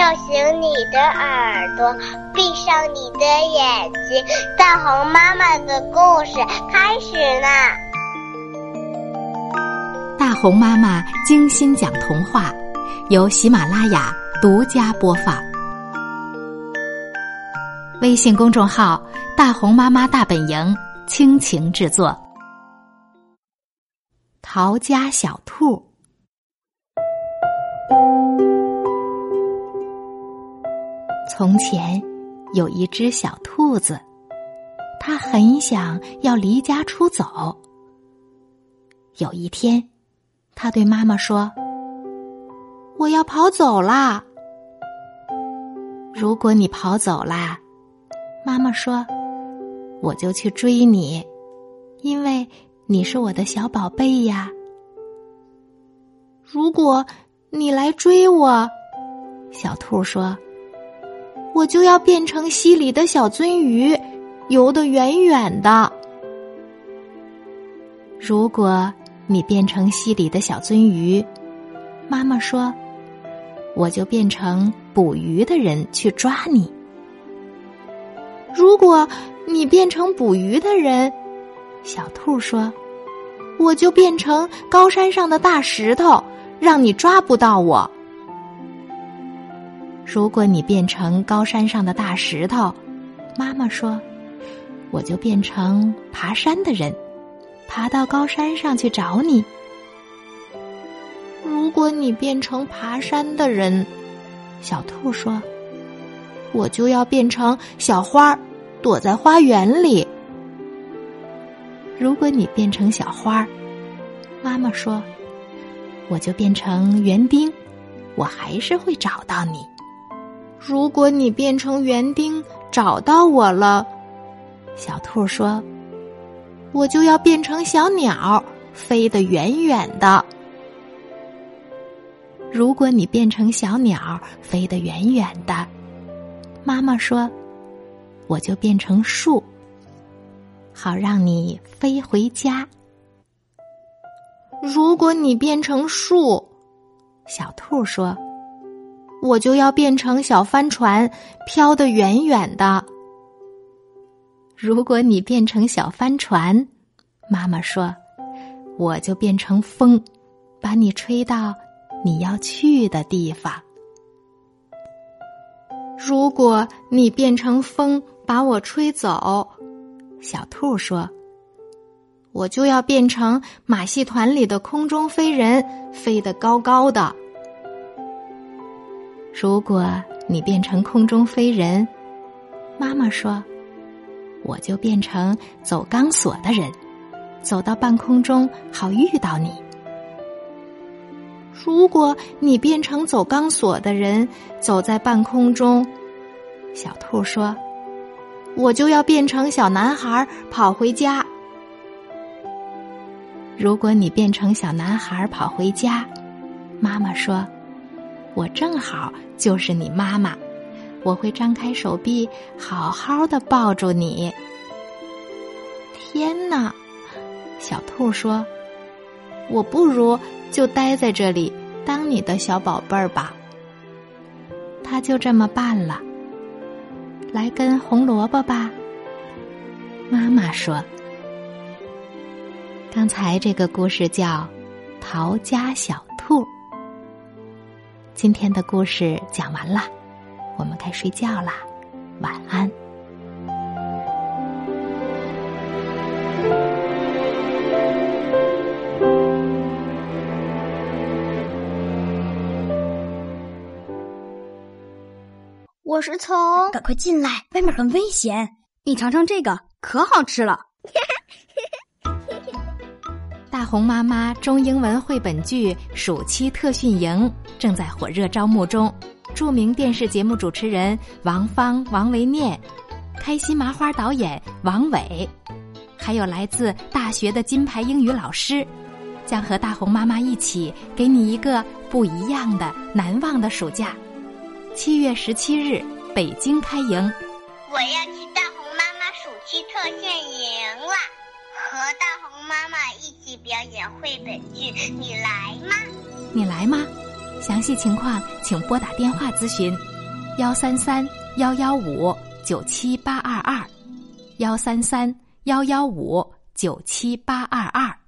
[0.00, 1.94] 叫醒你的耳朵，
[2.32, 4.24] 闭上你的眼睛。
[4.56, 6.36] 大红妈妈的故事
[6.72, 7.76] 开始啦！
[10.18, 12.50] 大红妈妈精心讲童话，
[13.10, 14.10] 由喜马拉雅
[14.40, 15.36] 独家播放。
[18.00, 19.02] 微信公众号
[19.36, 20.74] “大红妈妈大本营”
[21.06, 22.18] 倾情制作。
[24.40, 25.89] 逃家小兔。
[31.40, 32.02] 从前
[32.52, 33.98] 有一只小兔子，
[35.00, 37.56] 它很想要离家出走。
[39.16, 39.88] 有一天，
[40.54, 41.50] 它对妈妈说
[43.00, 44.22] ：“我要跑走啦！”
[46.12, 47.58] 如果你跑走啦，
[48.44, 49.06] 妈妈说
[50.02, 51.24] ：“我就去追你，
[52.02, 52.46] 因为
[52.84, 54.50] 你是我的小宝贝呀。”
[56.44, 57.02] 如果
[57.48, 58.68] 你来追我，
[59.50, 60.36] 小兔说。
[61.60, 63.94] 我就要变成溪里的小鳟鱼，
[64.48, 65.92] 游得远远的。
[68.18, 68.90] 如果
[69.26, 71.22] 你变成溪里的小鳟鱼，
[72.08, 72.72] 妈妈说，
[73.76, 76.72] 我就变成捕鱼的人去抓你。
[78.56, 79.06] 如果
[79.46, 81.12] 你变成捕鱼的人，
[81.82, 82.72] 小兔说，
[83.58, 86.24] 我就变成高山上的大石头，
[86.58, 87.90] 让你抓不到我。
[90.12, 92.74] 如果你变成高山上的大石头，
[93.38, 93.96] 妈妈说，
[94.90, 96.92] 我就变成爬山的人，
[97.68, 99.44] 爬到高山上去找你。
[101.44, 103.86] 如果你变成爬山的人，
[104.60, 105.40] 小兔说，
[106.50, 108.38] 我就要变成小花儿，
[108.82, 110.04] 躲在花园里。
[112.00, 113.46] 如果你变成小花儿，
[114.42, 115.00] 妈妈说，
[116.08, 117.52] 我就变成园丁，
[118.16, 119.69] 我还是会找到你。
[120.60, 123.86] 如果你变成园丁找到我了，
[124.76, 125.62] 小兔说
[126.72, 130.22] ：“我就要变成小鸟，飞得远远的。”
[132.52, 135.66] 如果你变成小鸟，飞得远远的，
[136.62, 137.28] 妈妈说
[138.28, 139.42] ：“我就变成树，
[140.74, 142.68] 好让你飞回家。”
[144.62, 146.46] 如果你变成树，
[147.26, 148.14] 小兔说。
[149.22, 151.10] 我就要变成小帆船，
[151.46, 152.84] 飘得远远的。
[154.56, 156.66] 如果你变成小帆船，
[157.30, 157.94] 妈妈说，
[158.78, 160.02] 我就变成风，
[160.60, 161.54] 把你吹到
[162.04, 163.52] 你要去的地方。
[165.98, 169.46] 如果你变成风，把我吹走，
[170.20, 171.08] 小兔说，
[172.32, 177.14] 我就要变成马戏团里的空中飞人，飞得高高的。
[179.40, 179.90] 如果
[180.26, 181.88] 你变成空中飞人，
[182.76, 183.42] 妈妈说，
[184.42, 186.70] 我就变成走钢索的人，
[187.40, 189.50] 走到半空中好遇到你。
[191.54, 194.28] 如果你变成走钢索的人，
[194.60, 195.86] 走在半空中，
[196.74, 197.56] 小兔说，
[198.56, 201.24] 我就要变成小男孩跑回家。
[203.56, 206.04] 如果你变成小男孩跑回家，
[206.78, 207.42] 妈妈说。
[208.34, 210.36] 我正好就是你妈妈，
[211.02, 214.32] 我会张开手臂，好好的抱住你。
[215.98, 216.72] 天哪，
[217.58, 218.44] 小兔说
[219.50, 220.18] ：“我不如
[220.50, 221.52] 就待在这里
[221.84, 223.34] 当你的小宝贝儿吧。”
[224.82, 226.00] 他就这么办了。
[227.32, 228.70] 来根红萝卜吧，
[230.10, 230.82] 妈妈说。
[232.92, 234.26] 刚才这个故事叫
[235.00, 236.42] 《逃家小兔》。
[238.22, 239.80] 今天的故事讲完了，
[240.58, 241.54] 我们该睡觉啦，
[242.20, 242.70] 晚安。
[255.82, 258.50] 我是从，赶快进来，外面很危险。
[258.84, 260.69] 你尝尝这个，可好吃了。
[263.50, 268.92] 大红妈妈中英文绘本剧暑期特训营正在火热招募中，
[269.34, 272.58] 著名电视节目主持人王芳、王维念，
[273.18, 275.28] 开心麻花导演王伟，
[275.98, 278.64] 还有来自大学的金牌英语老师，
[279.26, 283.96] 将和大红妈妈一起给你一个不一样的、难忘的暑假。
[284.76, 287.12] 七月十七日，北京开营。
[287.72, 290.94] 我要去大红妈妈暑期特训营了，
[291.54, 293.30] 和大红妈妈一起。
[293.42, 295.74] 表演绘本剧，你来吗？
[296.32, 296.78] 你来吗？
[297.40, 299.74] 详细情况请拨打电话咨询。
[300.36, 302.14] 幺三三幺幺五
[302.44, 303.64] 九七八二二，
[304.38, 305.14] 幺三三
[305.44, 307.99] 幺幺五九七八二二。